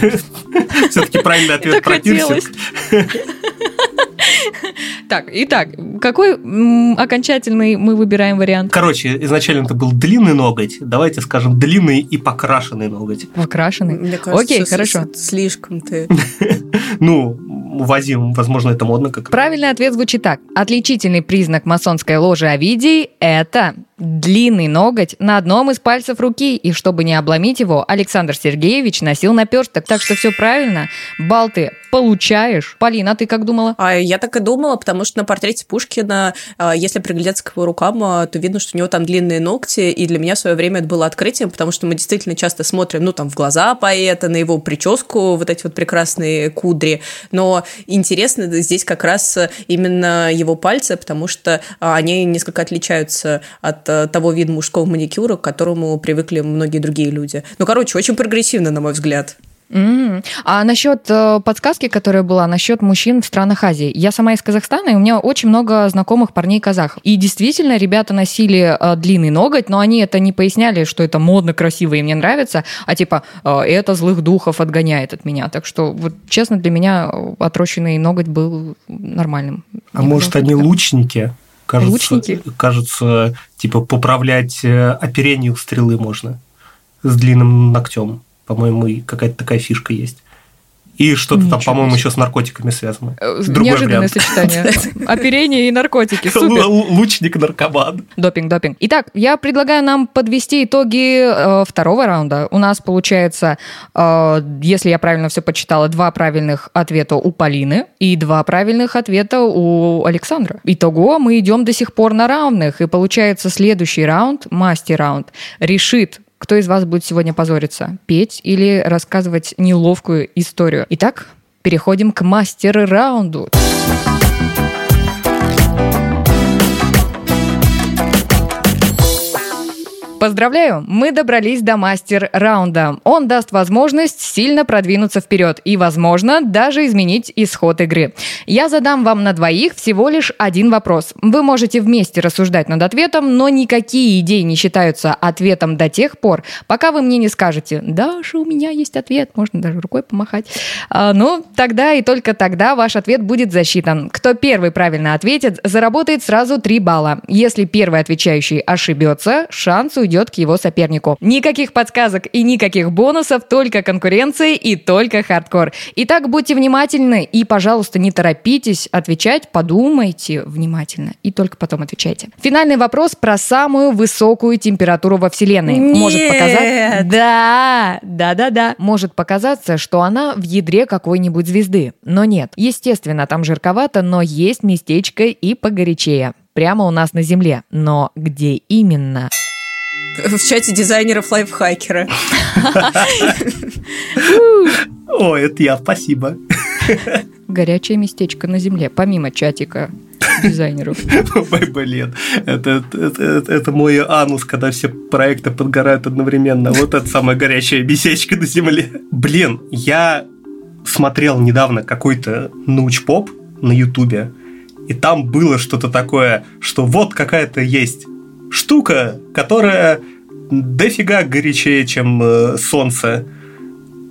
[0.90, 2.44] Все-таки правильный ответ про пирсинг.
[5.08, 5.68] Так, итак,
[6.00, 6.34] какой
[6.96, 8.72] окончательный мы выбираем вариант?
[8.72, 10.76] Короче, изначально это был длинный ноготь.
[10.80, 13.30] Давайте скажем длинный и покрашенный ноготь.
[13.30, 13.98] Покрашенный.
[13.98, 15.06] Мне кажется, Окей, хорошо.
[15.14, 16.08] слишком ты.
[17.00, 17.38] Ну,
[17.84, 20.40] Вадим, возможно, это модно как Правильный ответ звучит так.
[20.54, 26.56] Отличительный признак масонской ложи Овидий– это длинный ноготь на одном из пальцев руки.
[26.56, 29.84] И чтобы не обломить его, Александр Сергеевич носил наперсток.
[29.84, 30.88] Так что все правильно.
[31.18, 32.76] Бал ты получаешь.
[32.78, 33.74] Полина, а ты как думала?
[33.78, 37.64] А я так и думала, потому что на портрете Пушкина, а, если приглядеться к его
[37.64, 40.54] рукам, а, то видно, что у него там длинные ногти, и для меня в свое
[40.54, 44.28] время это было открытием, потому что мы действительно часто смотрим, ну, там, в глаза поэта,
[44.28, 47.00] на его прическу, вот эти вот прекрасные кудри,
[47.32, 54.32] но интересно здесь как раз именно его пальцы, потому что они несколько отличаются от того
[54.32, 57.42] вида мужского маникюра, к которому привыкли многие другие люди.
[57.58, 59.36] Ну, короче, очень прогрессивно, на мой взгляд.
[59.70, 60.22] М.
[60.44, 63.92] А насчет э, подсказки, которая была насчет мужчин в странах Азии.
[63.94, 67.02] Я сама из Казахстана, и у меня очень много знакомых парней казахов.
[67.02, 71.52] И действительно, ребята носили э, длинный ноготь, но они это не поясняли, что это модно,
[71.52, 75.48] красиво и мне нравится, а типа э, это злых духов отгоняет от меня.
[75.50, 79.64] Так что, вот честно, для меня э, отрощенный ноготь был нормальным.
[79.92, 81.34] А может, они лучники?
[81.68, 82.40] Кажется, Лучники?
[82.56, 86.40] Кажется, типа поправлять э, оперение у стрелы можно
[87.02, 88.22] с длинным ногтем.
[88.46, 90.16] По-моему, какая-то такая фишка есть.
[90.98, 93.16] И что-то там, по-моему, еще с наркотиками связано.
[93.20, 94.12] Э, Другой Неожиданное вариант.
[94.12, 94.72] сочетание.
[95.06, 96.26] Оперение и наркотики.
[96.28, 96.66] Супер.
[96.66, 98.04] Лучник-наркоман.
[98.16, 98.76] Допинг, допинг.
[98.80, 102.48] Итак, я предлагаю нам подвести итоги э, второго раунда.
[102.50, 103.58] У нас получается,
[103.94, 109.42] э, если я правильно все почитала, два правильных ответа у Полины и два правильных ответа
[109.42, 110.58] у Александра.
[110.64, 112.80] Итого мы идем до сих пор на равных.
[112.80, 119.54] И получается следующий раунд, мастер-раунд, решит, кто из вас будет сегодня позориться, петь или рассказывать
[119.58, 120.86] неловкую историю.
[120.90, 121.28] Итак,
[121.62, 123.48] переходим к мастер-раунду.
[130.20, 132.96] Поздравляю, мы добрались до мастер-раунда.
[133.04, 138.14] Он даст возможность сильно продвинуться вперед и, возможно, даже изменить исход игры.
[138.44, 141.12] Я задам вам на двоих всего лишь один вопрос.
[141.22, 146.42] Вы можете вместе рассуждать над ответом, но никакие идеи не считаются ответом до тех пор,
[146.66, 150.46] пока вы мне не скажете «Даша, у меня есть ответ», можно даже рукой помахать.
[150.90, 154.10] А, ну, тогда и только тогда ваш ответ будет засчитан.
[154.10, 157.20] Кто первый правильно ответит, заработает сразу 3 балла.
[157.28, 161.18] Если первый отвечающий ошибется, шанс у уйдет к его сопернику.
[161.20, 165.72] Никаких подсказок и никаких бонусов, только конкуренция и только хардкор.
[165.96, 172.30] Итак, будьте внимательны и, пожалуйста, не торопитесь отвечать, подумайте внимательно и только потом отвечайте.
[172.40, 175.76] Финальный вопрос про самую высокую температуру во Вселенной.
[175.76, 175.96] Нет.
[175.96, 177.04] Может показаться...
[177.04, 178.74] Да, да, да, да.
[178.78, 181.92] Может показаться, что она в ядре какой-нибудь звезды.
[182.02, 182.52] Но нет.
[182.56, 187.62] Естественно, там жарковато, но есть местечко и погорячее прямо у нас на Земле.
[187.70, 189.28] Но где именно?
[190.24, 192.08] В чате дизайнеров лайфхакера.
[195.06, 196.36] О, это я, спасибо.
[197.46, 199.92] Горячее местечко на земле, помимо чатика
[200.42, 200.98] дизайнеров.
[201.72, 202.14] Блин,
[202.46, 206.72] это, это, это, это мой анус, когда все проекты подгорают одновременно.
[206.72, 208.90] Вот это самое горячее местечко на земле.
[209.10, 210.26] Блин, я
[210.84, 213.30] смотрел недавно какой-то научпоп
[213.60, 214.32] на ютубе,
[214.88, 218.06] и там было что-то такое, что вот какая-то есть
[218.50, 220.00] штука, которая
[220.50, 223.24] дофига горячее, чем э, Солнце.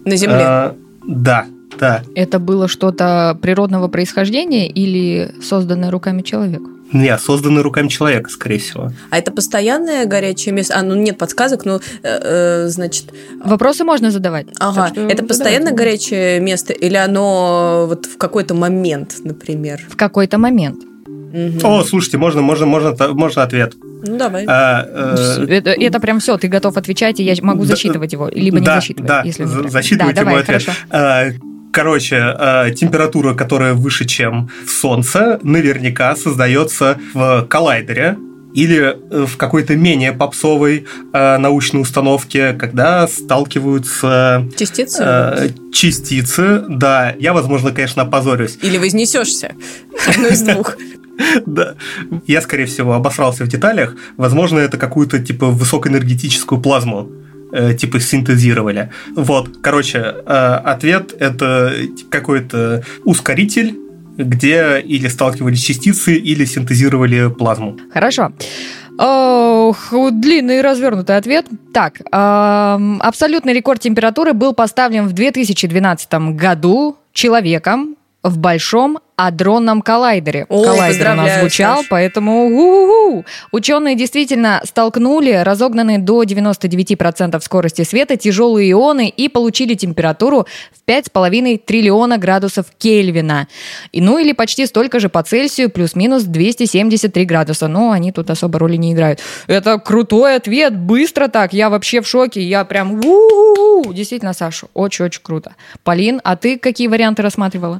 [0.06, 0.38] На Земле.
[0.40, 1.46] А, да,
[1.80, 2.04] да.
[2.16, 6.66] Это было что-то природного происхождения или созданное руками человека?
[6.94, 8.92] Не, созданное руками человека, скорее всего.
[9.10, 10.76] А это постоянное горячее место?
[10.78, 13.14] А, ну нет подсказок, ну, э, э, значит...
[13.44, 14.48] Вопросы можно задавать.
[14.60, 19.82] Ага, это постоянно горячее место или оно вот в какой-то момент, например?
[19.90, 20.84] В какой-то момент.
[21.08, 21.60] Угу.
[21.64, 23.74] О, слушайте, можно, можно, можно, можно ответ.
[24.04, 24.46] Ну, давай.
[24.48, 28.30] А, э, это, это прям все, ты готов отвечать, и я могу да, засчитывать его,
[28.32, 29.08] либо да, не засчитывать.
[29.08, 30.64] Да, если засчитывайте да, мой давай, ответ.
[30.64, 30.80] Хорошо.
[30.90, 31.26] А,
[31.72, 38.18] короче, а, температура, которая выше, чем в Солнце, наверняка создается в коллайдере,
[38.54, 47.34] или в какой-то менее попсовой э, научной установке, когда сталкиваются частицы, э, частицы, да, я,
[47.34, 48.58] возможно, конечно, опозорюсь.
[48.64, 49.54] Или вознесешься,
[50.08, 50.76] одно из двух.
[51.46, 51.76] Да.
[52.26, 53.96] Я, скорее всего, обосрался в деталях.
[54.18, 57.10] Возможно, это какую-то, типа, высокоэнергетическую плазму
[57.52, 58.92] э, типа синтезировали.
[59.16, 61.74] Вот, короче, э, ответ это
[62.10, 63.76] какой-то ускоритель,
[64.18, 67.78] где или сталкивались частицы, или синтезировали плазму.
[67.94, 68.32] Хорошо.
[68.98, 71.46] Ох, длинный и развернутый ответ.
[71.72, 80.46] Так, э, абсолютный рекорд температуры был поставлен в 2012 году человеком в Большом адронном коллайдере.
[80.48, 81.88] О, Коллайдер у нас звучал, Саш.
[81.90, 83.26] поэтому у-у-у.
[83.52, 91.58] ученые действительно столкнули разогнанные до 99% скорости света тяжелые ионы и получили температуру в 5,5
[91.66, 93.48] триллиона градусов Кельвина.
[93.92, 97.68] И, ну или почти столько же по Цельсию, плюс-минус 273 градуса.
[97.68, 99.20] Но они тут особо роли не играют.
[99.48, 103.94] Это крутой ответ, быстро так, я вообще в шоке, я прям у-у-у.
[103.94, 105.56] Действительно, Саша, очень-очень круто.
[105.84, 107.78] Полин, а ты какие варианты рассматривала?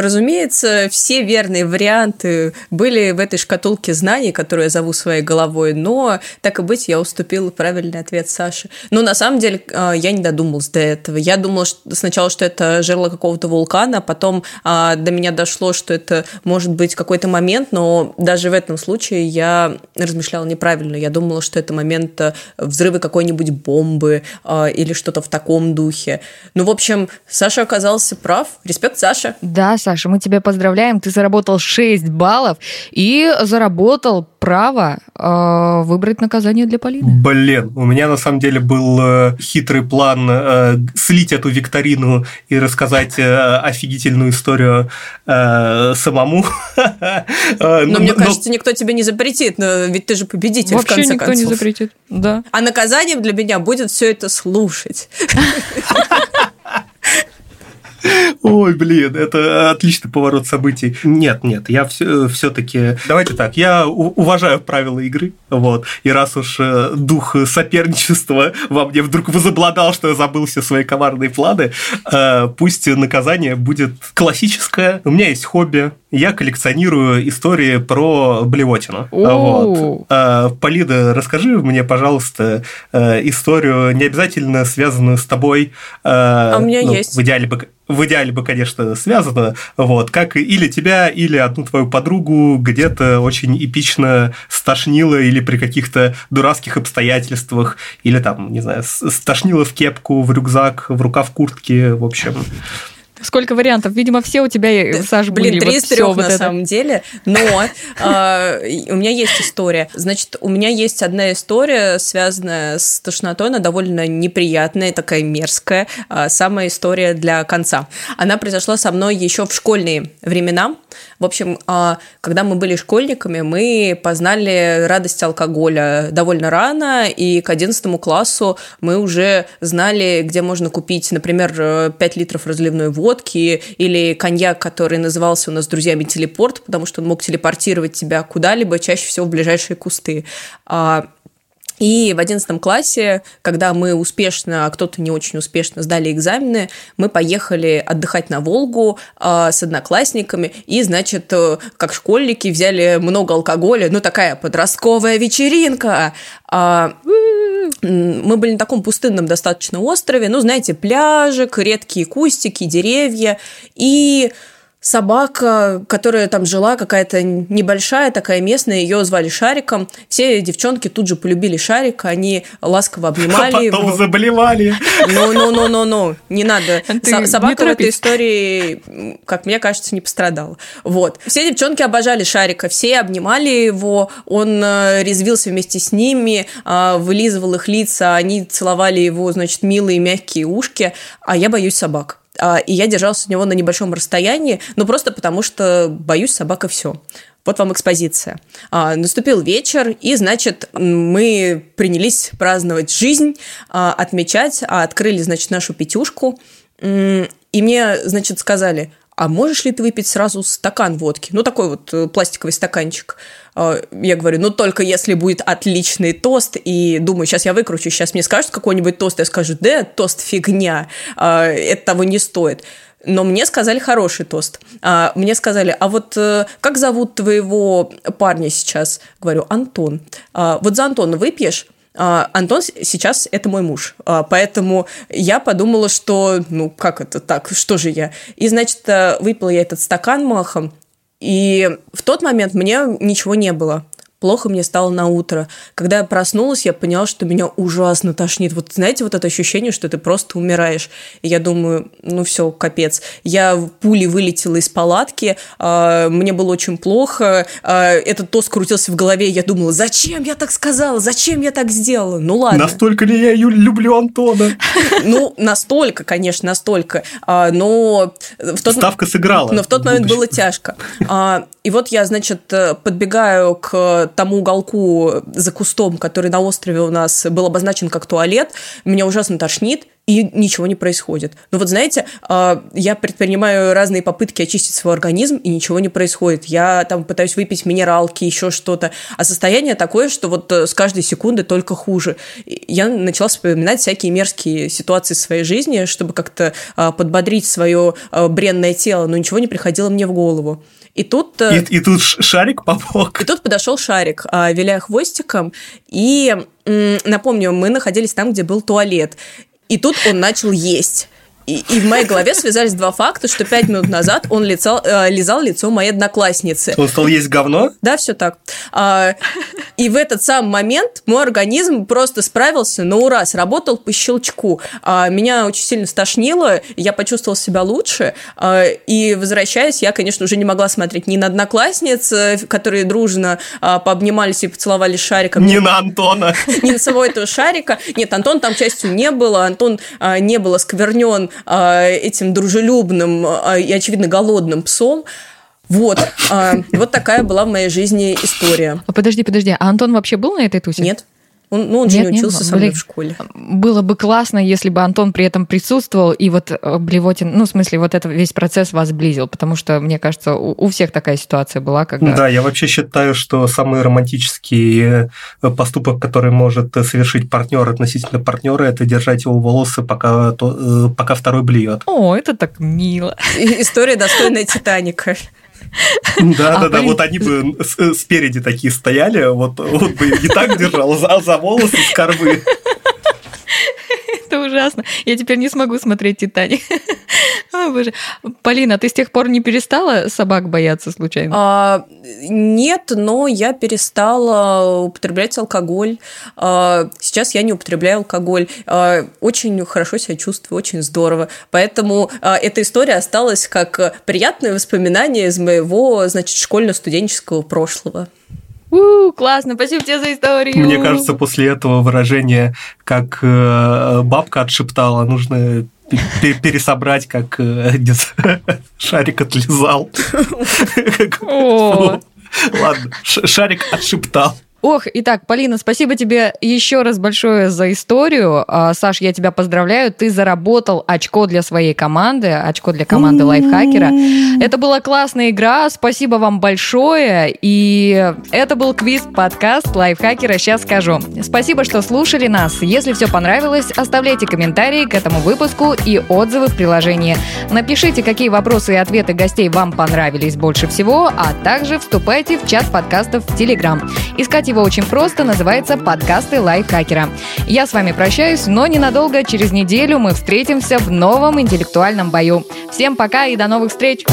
[0.00, 6.20] Разумеется, все верные варианты были в этой шкатулке знаний, которую я зову своей головой, но,
[6.40, 8.70] так и быть, я уступила правильный ответ Саше.
[8.90, 11.16] Но на самом деле а, я не додумалась до этого.
[11.16, 15.72] Я думала что сначала, что это жерло какого-то вулкана, а потом а, до меня дошло,
[15.72, 20.96] что это может быть какой-то момент, но даже в этом случае я размышляла неправильно.
[20.96, 26.20] Я думала, что это момент а, взрыва какой-нибудь бомбы а, или что-то в таком духе.
[26.54, 28.48] Ну, в общем, Саша оказался прав.
[28.64, 29.36] Респект, Саша.
[29.42, 31.00] Да, Саша, мы тебя поздравляем.
[31.00, 32.58] Ты заработал 6 баллов
[32.90, 37.22] и заработал право э, выбрать наказание для Полины.
[37.22, 42.58] Блин, у меня на самом деле был э, хитрый план э, слить эту викторину и
[42.58, 44.90] рассказать э, офигительную историю
[45.26, 46.44] э, самому.
[47.60, 50.96] Э, но, мне кажется, никто тебе не запретит, но ведь ты же победитель Вообще в
[50.96, 51.44] конце никто концов.
[51.44, 52.44] не запретит, да.
[52.50, 55.08] А наказанием для меня будет все это слушать.
[58.42, 60.96] Ой, блин, это отличный поворот событий.
[61.02, 62.96] Нет, нет, я все, все-таки...
[63.06, 69.02] Давайте так, я уважаю правила игры, вот, и раз уж э, дух соперничества во мне
[69.02, 71.72] вдруг возобладал, что я забыл все свои коварные планы,
[72.10, 75.00] э, пусть наказание будет классическое.
[75.04, 79.08] У меня есть хобби, я коллекционирую истории про блевотину.
[79.10, 80.06] Вот.
[80.08, 85.72] Э, Полина, расскажи мне, пожалуйста, историю, не обязательно связанную с тобой.
[86.04, 87.16] А у меня ну, есть.
[87.16, 91.88] В идеале бы в идеале бы, конечно, связано, вот, как или тебя, или одну твою
[91.88, 99.64] подругу где-то очень эпично стошнило или при каких-то дурацких обстоятельствах, или там, не знаю, стошнило
[99.64, 102.34] в кепку, в рюкзак, в рукав куртки, в общем.
[103.22, 103.92] Сколько вариантов?
[103.92, 105.60] Видимо, все у тебя, э, Саш, Блин, были.
[105.60, 106.38] три вот из трех вот на это.
[106.38, 107.02] самом деле.
[107.24, 107.38] Но
[108.00, 109.88] э, у меня есть история.
[109.94, 115.86] Значит, у меня есть одна история, связанная с тошнотой, она довольно неприятная, такая мерзкая.
[116.08, 117.88] Э, самая история для конца.
[118.16, 120.76] Она произошла со мной еще в школьные времена.
[121.18, 127.50] В общем, э, когда мы были школьниками, мы познали радость алкоголя довольно рано, и к
[127.50, 134.58] 11 классу мы уже знали, где можно купить, например, 5 литров разливной водки или коньяк,
[134.60, 139.06] который назывался у нас с друзьями телепорт, потому что он мог телепортировать тебя куда-либо, чаще
[139.06, 140.24] всего в ближайшие кусты.
[140.66, 141.06] А,
[141.78, 147.08] и в одиннадцатом классе, когда мы успешно, а кто-то не очень успешно сдали экзамены, мы
[147.08, 153.88] поехали отдыхать на Волгу э, с одноклассниками, и, значит, э, как школьники взяли много алкоголя,
[153.90, 156.14] ну, такая подростковая вечеринка.
[156.50, 156.92] Э,
[157.82, 163.38] мы были на таком пустынном достаточно острове, ну, знаете, пляжик, редкие кустики, деревья,
[163.74, 164.32] и
[164.88, 169.86] собака, которая там жила, какая-то небольшая, такая местная, ее звали Шариком.
[170.08, 173.96] Все девчонки тут же полюбили Шарика, они ласково обнимали а потом его.
[173.96, 174.74] заболевали.
[175.06, 176.82] Ну-ну-ну-ну-ну, не надо.
[177.02, 180.56] Ты Собака не в этой истории, как мне кажется, не пострадала.
[180.84, 181.20] Вот.
[181.26, 187.54] Все девчонки обожали Шарика, все обнимали его, он э, резвился вместе с ними, э, вылизывал
[187.54, 192.17] их лица, они целовали его, значит, милые мягкие ушки, а я боюсь собак.
[192.38, 196.64] А, И я держалась от него на небольшом расстоянии, ну просто потому что боюсь собак
[196.64, 197.00] и все.
[197.44, 198.38] Вот вам экспозиция.
[198.70, 203.36] А, наступил вечер, и, значит, мы принялись праздновать жизнь,
[203.70, 206.38] а, отмечать, а, открыли, значит, нашу пятюшку.
[206.80, 211.30] И мне, значит, сказали, а можешь ли ты выпить сразу стакан водки?
[211.32, 213.16] Ну, такой вот э, пластиковый стаканчик.
[213.56, 218.14] А, Я говорю, ну, только если будет отличный тост, и думаю, сейчас я выкручу, сейчас
[218.14, 222.62] мне скажут какой-нибудь тост, я скажу, да, тост фигня, а, это того не стоит.
[223.04, 224.60] Но мне сказали хороший тост.
[224.82, 229.00] А, Мне сказали, а вот э, как зовут твоего парня сейчас?
[229.20, 230.00] Говорю, Антон.
[230.32, 231.66] «А, Вот за Антона выпьешь?
[232.00, 237.50] А, Антон сейчас это мой муж, А, поэтому я подумала, что, ну, как это так,
[237.50, 238.12] что же я?
[238.36, 240.72] И, значит, э, выпила я этот стакан махом,
[241.18, 243.84] и в тот момент мне ничего не было.
[244.20, 245.46] Плохо мне стало на утро.
[245.76, 248.52] Когда я проснулась, я поняла, что меня ужасно тошнит.
[248.52, 250.90] Вот знаете, вот это ощущение, что ты просто умираешь.
[251.22, 253.00] И я думаю, ну все, капец.
[253.22, 258.90] Я в пуле вылетела из палатки, а, мне было очень плохо, а, этот тост крутился
[258.90, 262.18] в голове, я думала, зачем я так сказала, зачем я так сделала?
[262.18, 262.64] Ну ладно.
[262.64, 264.56] Настолько ли я люблю Антона?
[265.04, 267.04] Ну, настолько, конечно, настолько.
[267.22, 269.52] А, но в тот Ставка сыграла.
[269.52, 270.76] но в тот момент было тяжко.
[271.68, 276.90] И вот я, значит, э, подбегаю к тому уголку за кустом, который на острове у
[276.90, 278.52] нас был обозначен как туалет.
[278.84, 281.34] Меня ужасно тошнит, и ничего не происходит.
[281.50, 286.46] Но вот знаете, а, я предпринимаю разные попытки очистить свой организм, и ничего не происходит.
[286.46, 288.90] Я там пытаюсь выпить минералки, еще что-то.
[289.18, 292.16] А состояние такое, что вот э, с каждой секунды только хуже.
[292.46, 298.28] Я начала вспоминать всякие мерзкие ситуации в своей жизни, чтобы как-то а, подбодрить свое а,
[298.28, 300.64] бренное тело, но ничего не приходило мне в голову.
[300.94, 301.38] И тут...
[301.42, 303.20] э, И, и тут шарик помог.
[303.20, 305.52] и тут подошел шарик, виляя хвостиком,
[305.86, 306.34] и
[307.04, 309.16] напомню, мы находились там, где был туалет.
[309.68, 311.08] И тут он начал есть.
[311.48, 315.08] И, и в моей голове связались два факта, что пять минут назад он лицал, э,
[315.08, 316.74] лизал лицо моей одноклассницы.
[316.76, 317.70] Он стал есть говно?
[317.80, 318.36] Да, все так.
[318.70, 319.14] А,
[319.78, 324.60] и в этот самый момент мой организм просто справился на ура, сработал по щелчку.
[324.82, 328.12] А, меня очень сильно стошнило, я почувствовала себя лучше.
[328.36, 333.38] А, и возвращаясь, я, конечно, уже не могла смотреть ни на одноклассниц, э, которые дружно
[333.62, 336.34] а, пообнимались и поцеловались шариком, Не на Антона.
[336.62, 337.78] ни на самого этого шарика.
[337.96, 339.46] Нет, Антон там частью не было.
[339.46, 345.04] Антон а, не был осквернен а, этим дружелюбным а, и, очевидно, голодным псом.
[345.68, 345.98] Вот.
[346.30, 348.80] а, вот такая была в моей жизни история.
[348.86, 350.82] А Подожди, подожди, а Антон вообще был на этой тусе?
[350.82, 351.04] Нет.
[351.50, 352.44] Он, ну, он же Нет, не учился было.
[352.44, 352.72] со мной Блин.
[352.74, 353.16] в школе.
[353.34, 357.48] Было бы классно, если бы Антон при этом присутствовал, и вот э, Блевотин, ну, в
[357.48, 361.16] смысле, вот этот весь процесс вас сблизил, потому что, мне кажется, у, у всех такая
[361.16, 362.14] ситуация была, когда...
[362.14, 365.08] Да, я вообще считаю, что самый романтический
[365.42, 370.92] э, поступок, который может э, совершить партнер относительно партнера, это держать его волосы, пока, то-
[370.96, 371.82] пока второй блюет.
[371.86, 373.16] О, это так мило.
[373.38, 375.16] История достойная Титаника.
[376.36, 377.56] Да, да, да, вот они бы
[377.94, 382.42] спереди такие стояли, вот, бы не так держал, а за волосы с корвы.
[384.28, 384.84] Это ужасно.
[385.06, 386.60] Я теперь не смогу смотреть «Титаник».
[387.52, 387.94] О, боже.
[388.42, 391.34] Полина, ты с тех пор не перестала собак бояться случайно?
[391.34, 391.86] А,
[392.20, 395.96] нет, но я перестала употреблять алкоголь.
[396.36, 398.48] А, сейчас я не употребляю алкоголь.
[398.66, 401.28] А, очень хорошо себя чувствую, очень здорово.
[401.50, 408.08] Поэтому а, эта история осталась как приятное воспоминание из моего, значит, школьно-студенческого прошлого.
[408.70, 410.58] У, классно, спасибо тебе за историю.
[410.58, 412.54] Мне кажется, после этого выражения,
[412.84, 415.66] как э, бабка отшептала, нужно
[416.42, 417.72] пересобрать, как э,
[418.78, 419.90] шарик отлезал.
[422.60, 424.36] Ладно, шарик отшептал.
[424.60, 428.44] Ох, итак, Полина, спасибо тебе еще раз большое за историю.
[428.48, 429.92] А, Саш, я тебя поздравляю.
[429.92, 433.92] Ты заработал очко для своей команды, очко для команды лайфхакера.
[434.40, 435.70] Это была классная игра.
[435.70, 437.36] Спасибо вам большое.
[437.40, 440.38] И это был квиз-подкаст лайфхакера.
[440.38, 440.98] Сейчас скажу.
[441.22, 442.60] Спасибо, что слушали нас.
[442.60, 447.16] Если все понравилось, оставляйте комментарии к этому выпуску и отзывы в приложении.
[447.52, 452.66] Напишите, какие вопросы и ответы гостей вам понравились больше всего, а также вступайте в чат
[452.72, 453.88] подкастов в Телеграм.
[454.16, 457.08] Искать его очень просто, называется «Подкасты лайфхакера».
[457.46, 462.44] Я с вами прощаюсь, но ненадолго, через неделю мы встретимся в новом интеллектуальном бою.
[462.70, 464.04] Всем пока и до новых встреч!